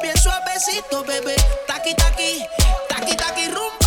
bien 0.00 0.16
suavecito, 0.16 1.04
bebé. 1.04 1.36
Taqui, 1.66 1.94
taqui, 1.94 2.44
taqui, 2.88 3.16
taqui, 3.16 3.46
rumbo. 3.46 3.85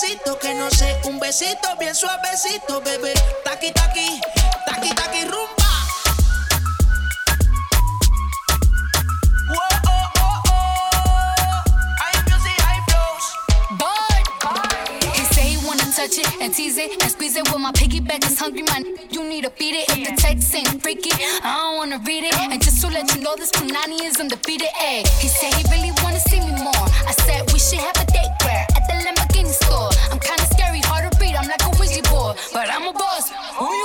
besito 0.00 0.38
que 0.38 0.54
no 0.54 0.70
sé, 0.70 1.00
un 1.04 1.18
besito 1.18 1.76
bien 1.78 1.94
suavecito, 1.94 2.80
bebé. 2.80 3.12
Taqui, 3.44 3.72
taqui, 3.72 4.20
taqui, 4.66 4.94
taqui, 4.94 5.18
touch 15.98 16.18
it 16.18 16.40
and 16.40 16.54
tease 16.54 16.78
it 16.78 17.02
and 17.02 17.10
squeeze 17.10 17.36
it. 17.36 17.42
With 17.50 17.60
my 17.60 17.72
piggyback 17.72 18.24
is 18.24 18.38
hungry, 18.38 18.62
man. 18.62 18.84
You 19.10 19.28
need 19.28 19.44
to 19.44 19.50
beat 19.58 19.74
it. 19.74 19.90
If 19.90 20.08
the 20.08 20.14
text 20.16 20.54
ain't 20.54 20.80
freaky, 20.80 21.10
I 21.42 21.58
don't 21.58 21.76
wanna 21.76 21.98
read 22.06 22.24
it. 22.24 22.34
And 22.34 22.62
just 22.62 22.80
to 22.82 22.88
let 22.88 23.12
you 23.14 23.20
know, 23.20 23.34
this 23.36 23.50
Punani 23.50 24.00
is 24.02 24.20
undefeated. 24.20 24.68
Ayy, 24.80 25.06
he 25.18 25.28
said 25.28 25.52
he 25.54 25.64
really 25.74 25.92
wanna 26.02 26.20
see 26.20 26.40
me 26.40 26.52
more. 26.62 26.86
I 27.02 27.12
said 27.26 27.50
we 27.52 27.58
should 27.58 27.80
have 27.80 27.98
a 27.98 28.07
Paramos, 32.58 32.92
boss. 32.92 33.32
Um 33.60 33.72
e 33.72 33.84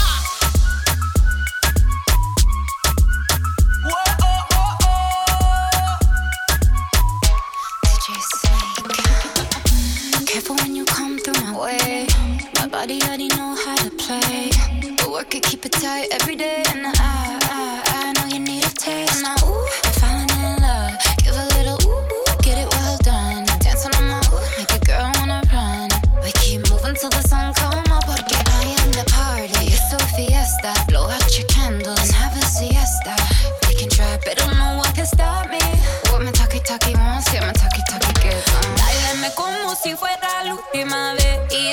Shawty 12.91 13.07
already 13.07 13.27
know 13.29 13.55
how 13.55 13.75
to 13.75 13.89
play. 13.91 14.49
But 14.97 15.11
work 15.11 15.33
it, 15.35 15.43
keep 15.43 15.65
it 15.65 15.71
tight 15.71 16.07
every 16.11 16.35
day. 16.35 16.63
And 16.69 16.85
I, 16.87 16.91
I, 16.97 17.81
I 17.85 18.13
know 18.13 18.35
you 18.35 18.39
need 18.39 18.65
a 18.65 18.69
taste. 18.69 19.40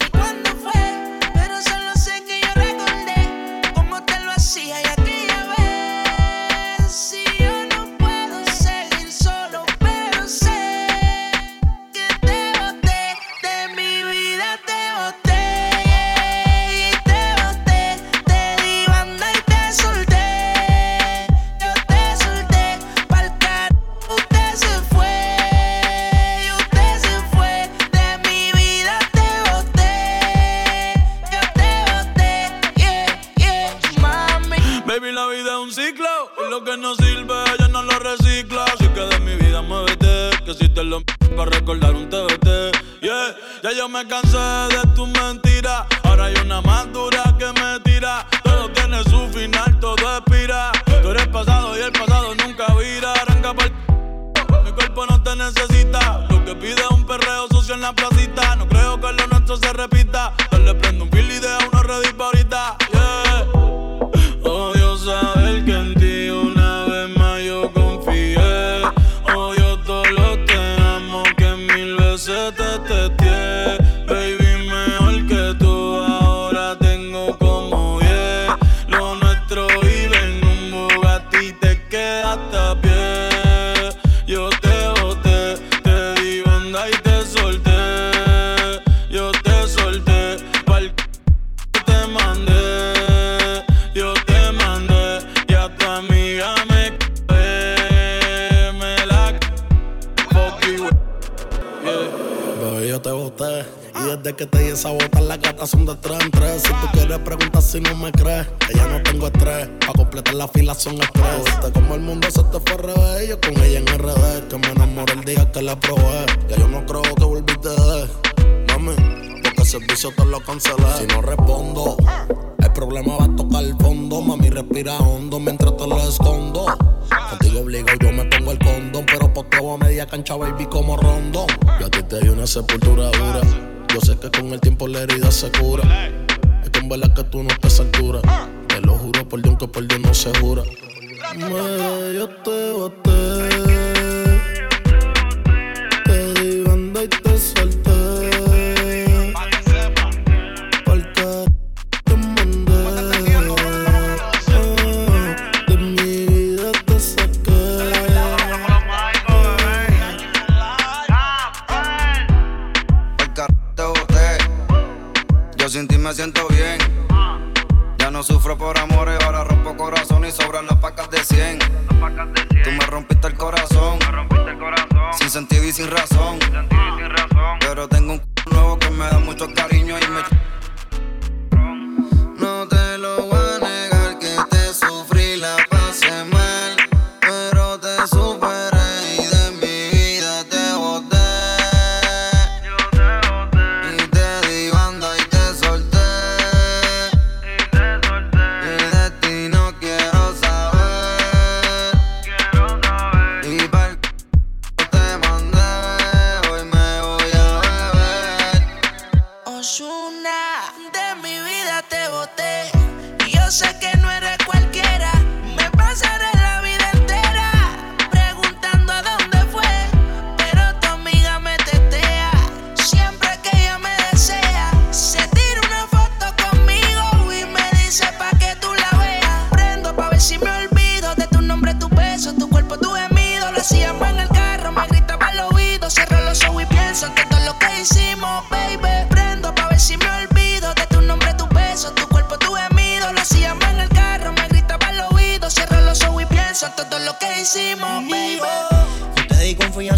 oh 0.00 0.23
el 115.14 115.24
día 115.24 115.50
que 115.52 115.62
la 115.62 115.78
probé. 115.78 116.26
Ya 116.48 116.56
yo 116.56 116.68
no 116.68 116.84
creo 116.84 117.02
que 117.02 117.24
volviste 117.24 117.68
de. 117.68 118.08
Mami, 118.68 118.94
porque 119.42 119.62
el 119.62 119.66
servicio 119.66 120.12
te 120.16 120.24
lo 120.24 120.40
cancelé. 120.40 120.84
Si 120.98 121.06
no 121.06 121.22
respondo, 121.22 121.96
el 122.58 122.72
problema 122.72 123.16
va 123.16 123.24
a 123.24 123.36
tocar 123.36 123.62
el 123.62 123.76
fondo. 123.76 124.20
Mami, 124.20 124.50
respira 124.50 124.98
hondo 124.98 125.38
mientras 125.38 125.76
te 125.76 125.86
lo 125.86 125.96
escondo. 125.98 126.66
Contigo 127.30 127.60
obligo, 127.60 127.88
yo 128.00 128.12
me 128.12 128.24
pongo 128.24 128.52
el 128.52 128.58
condón. 128.58 129.06
Pero 129.06 129.32
posteo 129.32 129.74
a 129.74 129.78
media 129.78 130.06
cancha, 130.06 130.36
baby, 130.36 130.66
como 130.66 130.96
rondón. 130.96 131.46
Yo 131.80 131.86
a 131.86 131.90
ti 131.90 132.02
te 132.02 132.20
di 132.20 132.28
una 132.28 132.46
sepultura 132.46 133.10
dura. 133.10 133.40
Yo 133.92 134.00
sé 134.00 134.18
que 134.18 134.30
con 134.30 134.52
el 134.52 134.60
tiempo 134.60 134.88
la 134.88 135.02
herida 135.02 135.30
se 135.30 135.50
cura. 135.52 136.08
Es 136.62 136.70
que 136.70 136.80
en 136.80 136.88
verdad 136.88 137.14
que 137.14 137.24
tú 137.24 137.42
no 137.42 137.50
estás 137.50 137.80
a. 137.80 137.84
Te 138.66 138.80
lo 138.80 138.98
juro 138.98 139.28
por 139.28 139.40
Dios 139.40 139.56
que 139.58 139.68
por 139.68 139.86
Dios 139.86 140.00
no 140.00 140.12
se 140.12 140.36
jura. 140.40 140.62
Madre, 141.36 142.14
yo 142.14 142.28
te 142.28 142.72
bate. 142.72 143.73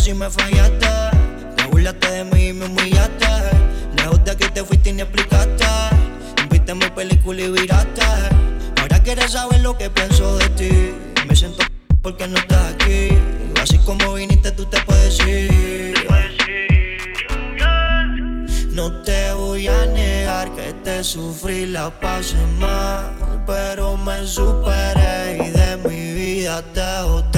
si 0.07 0.15
me 0.15 0.31
fallaste. 0.31 0.87
Te 1.57 1.67
burlaste 1.67 2.09
de 2.09 2.25
mí 2.27 2.49
y 2.51 2.53
me 2.53 2.67
humillaste. 2.67 3.27
Lejos 3.97 4.25
de 4.25 4.31
aquí 4.31 4.47
te 4.55 4.63
fuiste 4.63 4.91
y 4.91 4.93
ni 4.93 5.03
explicaste. 5.03 5.67
Viste 6.49 6.75
mi 6.75 6.89
película 6.91 7.43
y 7.43 7.51
viraste. 7.51 8.03
Ahora 8.81 9.03
quieres 9.03 9.33
saber 9.33 9.61
lo 9.63 9.77
que 9.77 9.91
pienso 9.91 10.39
de 10.39 10.49
ti. 10.51 10.73
Me 11.27 11.35
siento 11.35 11.65
porque 12.03 12.29
no 12.29 12.39
estás 12.39 12.75
aquí. 12.75 13.09
Así 13.61 13.79
como 13.79 14.15
viniste, 14.15 14.53
tú 14.53 14.65
te 14.67 14.81
puedes 14.83 15.19
ir. 15.27 15.95
No 18.71 19.03
te 19.03 19.33
voy 19.33 19.67
a 19.67 19.87
negar 19.87 20.55
que 20.55 20.73
te 20.85 21.03
sufrí 21.03 21.67
la 21.67 21.91
pasé 21.91 22.37
mal, 22.61 23.43
pero 23.45 23.97
me 23.97 24.25
superé 24.25 25.39
y 25.47 25.51
de 25.51 25.77
mi 25.89 26.13
vida 26.13 26.63
te 26.75 27.36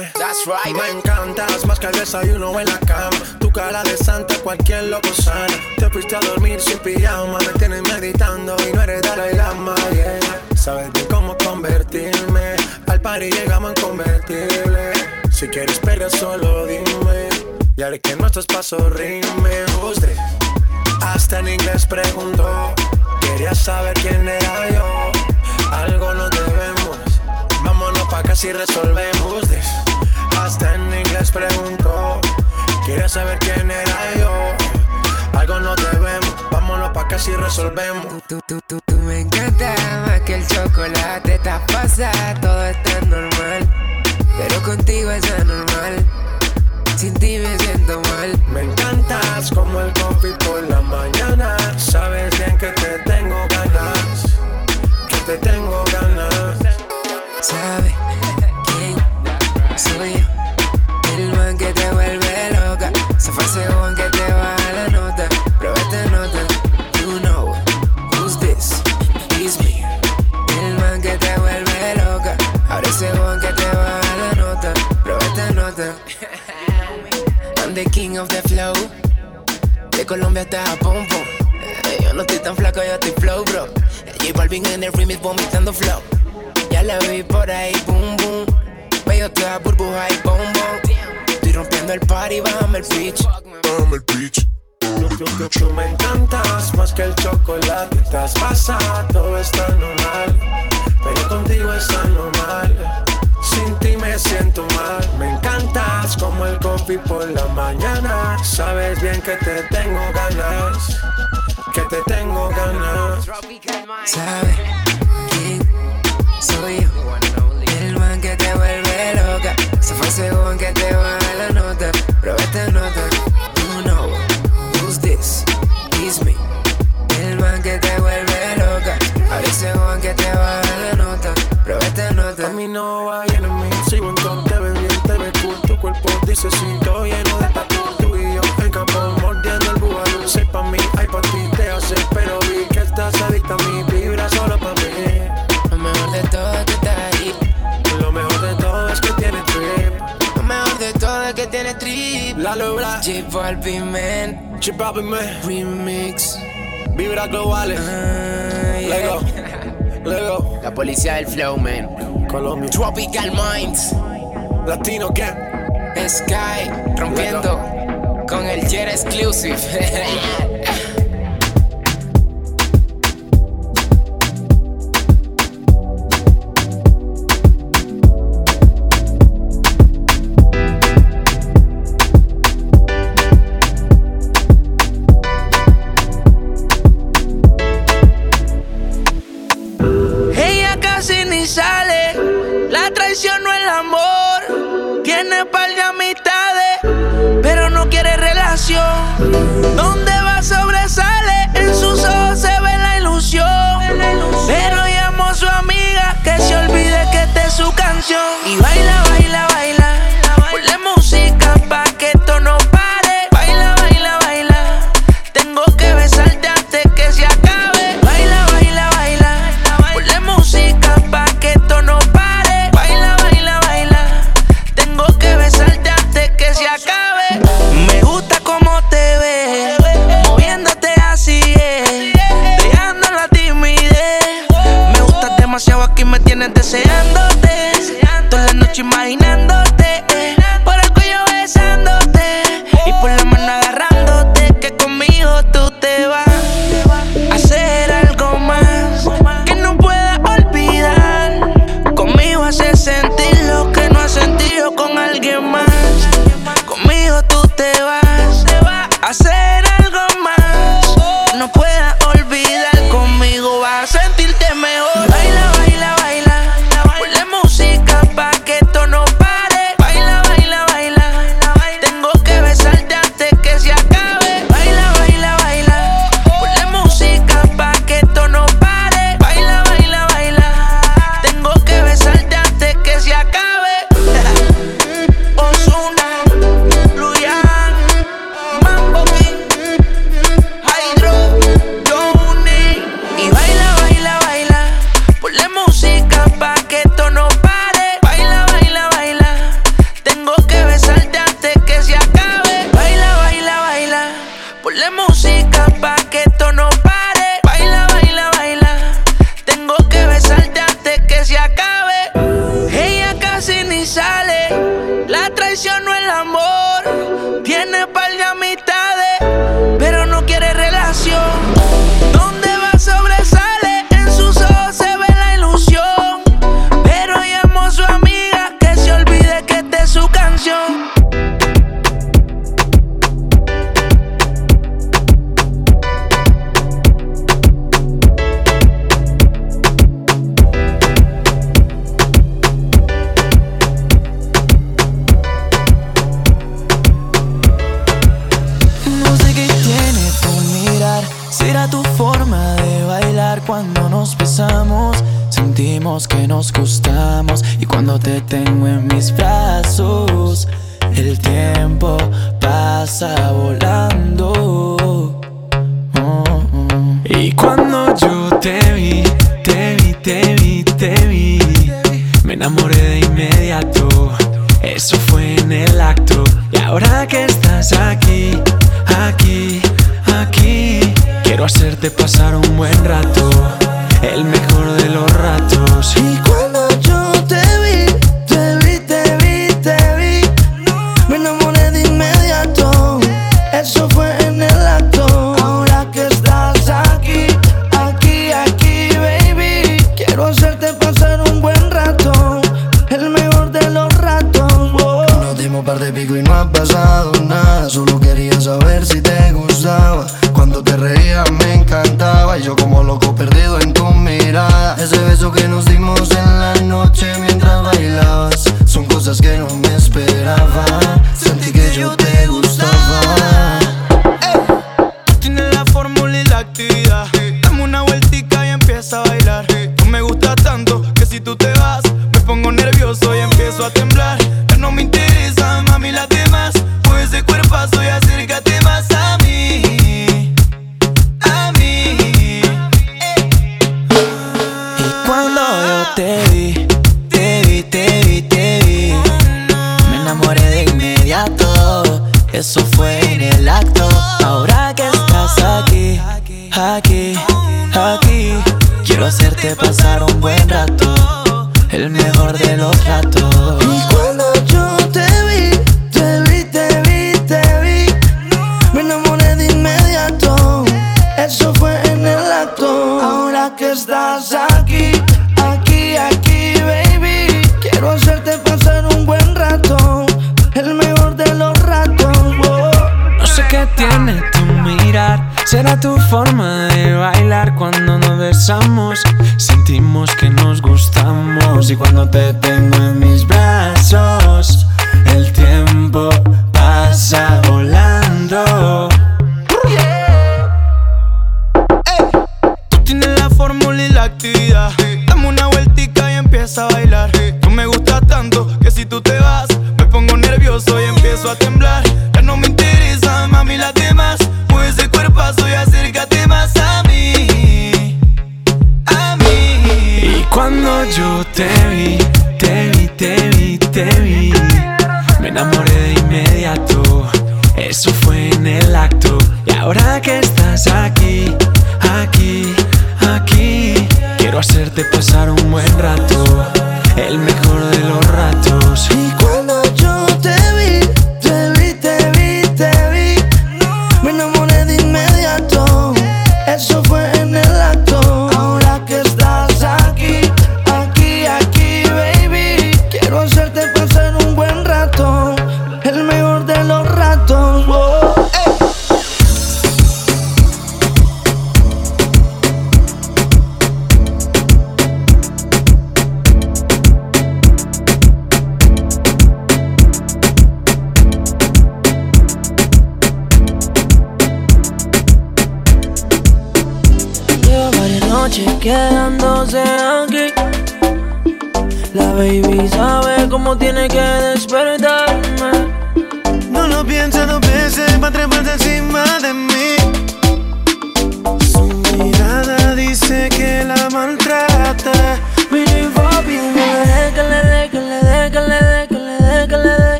That's 0.00 0.46
right. 0.46 0.74
Me 0.74 0.88
encantas 0.90 1.66
más 1.66 1.78
que 1.78 1.86
el 1.86 1.92
desayuno 1.92 2.58
en 2.58 2.66
la 2.66 2.78
cama. 2.80 3.16
Tu 3.38 3.50
cara 3.50 3.82
de 3.82 3.96
santa, 3.96 4.34
cualquier 4.38 4.84
loco 4.84 5.08
sana. 5.12 5.54
Te 5.76 5.90
fuiste 5.90 6.16
a 6.16 6.20
dormir 6.20 6.60
sin 6.60 6.78
pijama. 6.78 7.38
Me 7.38 7.58
tienes 7.58 7.82
meditando 7.82 8.56
y 8.66 8.72
no 8.72 8.82
eres 8.82 9.02
Dalai 9.02 9.34
Lama, 9.34 9.74
yeah. 9.92 10.20
Sabes 10.56 10.90
bien 10.92 11.06
cómo 11.10 11.36
convertirme. 11.36 12.56
Al 12.86 13.00
par 13.02 13.22
y 13.22 13.30
llegamos 13.30 13.74
en 13.76 13.82
convertible. 13.82 14.92
Si 15.30 15.48
quieres 15.48 15.78
perder, 15.78 16.10
solo 16.10 16.66
dime. 16.66 17.28
Y 17.76 17.82
haré 17.82 18.00
que 18.00 18.16
nuestros 18.16 18.46
pasos 18.46 18.92
rimen. 18.94 19.66
Usted 19.82 20.16
hasta 21.02 21.40
en 21.40 21.48
inglés 21.48 21.84
preguntó. 21.86 22.74
Quería 23.20 23.54
saber 23.54 23.94
quién 23.94 24.26
era 24.26 24.70
yo. 24.70 25.12
Algo 25.70 26.14
no 26.14 26.30
te 26.30 26.51
si 28.34 28.52
resolvemos 28.52 29.42
this. 29.48 29.66
Hasta 30.40 30.74
en 30.74 30.82
inglés 30.94 31.30
preguntó, 31.30 32.20
quiere 32.84 33.08
saber 33.08 33.38
quién 33.38 33.70
era 33.70 34.14
yo. 34.16 35.38
Algo 35.38 35.60
no 35.60 35.74
debemos, 35.76 36.34
vámonos 36.50 36.90
pa' 36.90 37.06
que 37.08 37.18
si 37.18 37.32
resolvemos. 37.32 38.06
Tú, 38.28 38.40
tú, 38.46 38.58
tú, 38.66 38.78
tú 38.86 38.94
me 39.00 39.20
encanta 39.20 39.74
más 40.06 40.20
que 40.22 40.36
el 40.36 40.46
chocolate, 40.46 41.34
estás 41.34 41.60
pasada, 41.70 42.34
todo 42.40 42.64
está 42.64 43.00
normal. 43.02 43.68
Pero 44.38 44.62
contigo 44.62 45.10
es 45.10 45.30
anormal, 45.32 46.06
sin 46.96 47.14
ti 47.14 47.38
me 47.38 47.58
siento 47.58 48.00
mal. 48.00 48.38
Me 48.52 48.62
encantas 48.62 49.50
como 49.50 49.80
el 49.80 49.92
coffee 49.92 50.32
por 50.46 50.62
la 50.70 50.80
mañana, 50.80 51.56
sabes 51.76 52.30
bien 52.38 52.56
que 52.56 52.68
te 52.68 52.98
tengo 53.00 53.36
ganas, 53.50 54.26
que 55.08 55.16
te 55.26 55.38
tengo 55.38 55.84
ganas. 55.92 56.31
¿Sabe 57.42 57.92
quién 58.66 58.96
soy 59.76 60.12
yo? 60.12 61.18
El 61.18 61.32
man 61.36 61.58
que 61.58 61.72
te 61.72 61.90
vuelve 61.90 62.50
loca. 62.52 62.92
Se 63.18 63.32
fue 63.32 63.44
ese 63.44 63.68
one 63.68 63.96
que 63.96 64.08
te 64.10 64.32
baja 64.32 64.72
la 64.72 64.88
nota. 64.90 65.28
Prueba 65.58 65.76
esta 65.76 66.04
nota. 66.06 66.38
You 67.00 67.18
know 67.18 67.52
who's 68.12 68.38
this? 68.38 68.80
It's 69.40 69.58
me. 69.58 69.82
El 70.56 70.74
man 70.76 71.02
que 71.02 71.18
te 71.18 71.36
vuelve 71.40 71.96
loca. 71.96 72.36
Ahora 72.68 72.88
ese 72.88 73.10
one 73.10 73.40
que 73.40 73.52
te 73.54 73.66
baja 73.66 74.16
la 74.18 74.32
nota. 74.36 74.74
Prueba 75.02 75.24
esta 75.24 75.50
nota. 75.50 75.96
I'm 77.56 77.74
the 77.74 77.84
king 77.90 78.18
of 78.18 78.28
the 78.28 78.40
flow. 78.48 78.72
De 79.90 80.06
Colombia 80.06 80.42
hasta 80.42 80.64
Japón, 80.64 81.08
Yo 82.02 82.12
no 82.14 82.20
estoy 82.20 82.38
tan 82.38 82.54
flaco, 82.54 82.80
yo 82.84 82.92
estoy 82.92 83.10
flow, 83.18 83.44
bro. 83.44 83.66
J 84.20 84.32
Balvin 84.36 84.64
en 84.66 84.84
el 84.84 84.92
remix 84.92 85.20
vomitando 85.20 85.72
flow. 85.72 86.00
Ya 86.82 86.98
la 86.98 86.98
vi 87.06 87.22
por 87.22 87.48
ahí, 87.48 87.72
boom, 87.86 88.16
boom. 88.16 88.46
Veo 89.06 89.30
toda 89.30 89.58
burbuja 89.60 90.08
y 90.10 90.16
boom. 90.26 90.40
Estoy 91.28 91.52
rompiendo 91.52 91.92
el 91.92 92.00
party, 92.00 92.40
bájame 92.40 92.78
el 92.78 92.84
pitch. 92.84 93.22
Bájame 93.22 93.96
el 93.96 94.04
pitch. 94.04 94.48
Tú 95.58 95.70
me 95.74 95.90
encantas 95.90 96.74
más 96.74 96.92
que 96.92 97.04
el 97.04 97.14
chocolate. 97.14 97.96
Estás 97.98 98.34
pasada, 98.34 99.06
todo 99.12 99.38
está 99.38 99.68
normal. 99.68 100.40
Pero 101.04 101.28
contigo 101.28 101.72
es 101.72 101.88
anormal. 101.90 103.04
Sin 103.42 103.78
ti 103.78 103.96
me 103.96 104.18
siento 104.18 104.66
mal. 104.74 105.08
Me 105.20 105.30
encantas 105.30 106.16
como 106.16 106.46
el 106.46 106.58
coffee 106.58 106.98
por 106.98 107.30
la 107.30 107.46
mañana. 107.48 108.36
Sabes 108.42 109.00
bien 109.00 109.22
que 109.22 109.36
te 109.36 109.62
tengo 109.70 110.00
ganas. 110.12 111.00
Que 111.72 111.82
te 111.82 112.02
tengo 112.12 112.48
ganas. 112.48 113.24
¿Sabe 113.24 114.56
quién 114.56 115.01
soy 116.42 116.80
yo? 116.80 116.88
El 117.80 117.98
man 117.98 118.20
que 118.20 118.36
te 118.36 118.54
vuelve 118.54 119.14
loca. 119.14 119.54
Se 119.80 119.94
fue 119.94 120.08
ese 120.08 120.32
one 120.32 120.58
que 120.58 120.72
te 120.72 120.92
baja 120.94 121.34
la 121.38 121.50
nota. 121.50 121.90
Prueba 122.20 122.38
esta 122.42 122.70
nota. 122.70 123.02
You 123.56 123.82
know 123.82 124.10
who's 124.80 124.98
this? 124.98 125.44
It's 126.02 126.22
me. 126.24 126.34
El 127.20 127.38
man 127.38 127.62
que 127.62 127.78
te 127.78 128.00
vuelve 128.00 128.56
loca. 128.56 128.98
Ahora 129.30 129.46
ese 129.46 129.72
one 129.72 130.00
que 130.00 130.14
te 130.14 130.30
baja 130.32 130.76
la 130.80 130.92
nota. 130.96 131.34
Prueba 131.64 131.84
esta 131.84 132.10
nota. 132.12 132.46
A 132.48 132.50
mí 132.50 132.66
no 132.66 133.12
hay 133.12 133.28
enemy. 133.30 133.70
Sigo 133.88 134.08
en 134.10 134.44
te 134.44 134.58
ves 134.58 134.80
bien, 134.80 135.02
te 135.06 135.18
ves 135.18 135.32
cool. 135.42 135.60
Tu 135.66 135.80
cuerpo 135.80 136.08
dice 136.26 136.50
sí, 136.50 136.66
La 152.42 152.56
logra. 152.56 153.00
J 153.00 153.22
Balvin, 153.30 153.92
man. 153.92 154.58
J 154.60 154.72
Balvin, 154.72 155.04
man. 155.04 155.40
Remix. 155.44 156.36
Vibra 156.96 157.28
globales. 157.28 157.78
Yeah. 157.78 158.88
Lego. 158.88 159.20
Lego. 160.04 160.60
La 160.60 160.74
policía 160.74 161.14
del 161.14 161.28
flow, 161.28 161.56
man. 161.56 162.26
Colombia. 162.28 162.68
Tropical 162.68 163.30
Minds. 163.30 163.94
Latino 164.66 165.10
Gang. 165.10 165.38
Sky. 166.08 166.68
Rompiendo. 166.96 167.60
Con 168.28 168.44
el 168.44 168.66
Jet 168.66 168.88
Exclusive. 168.88 169.56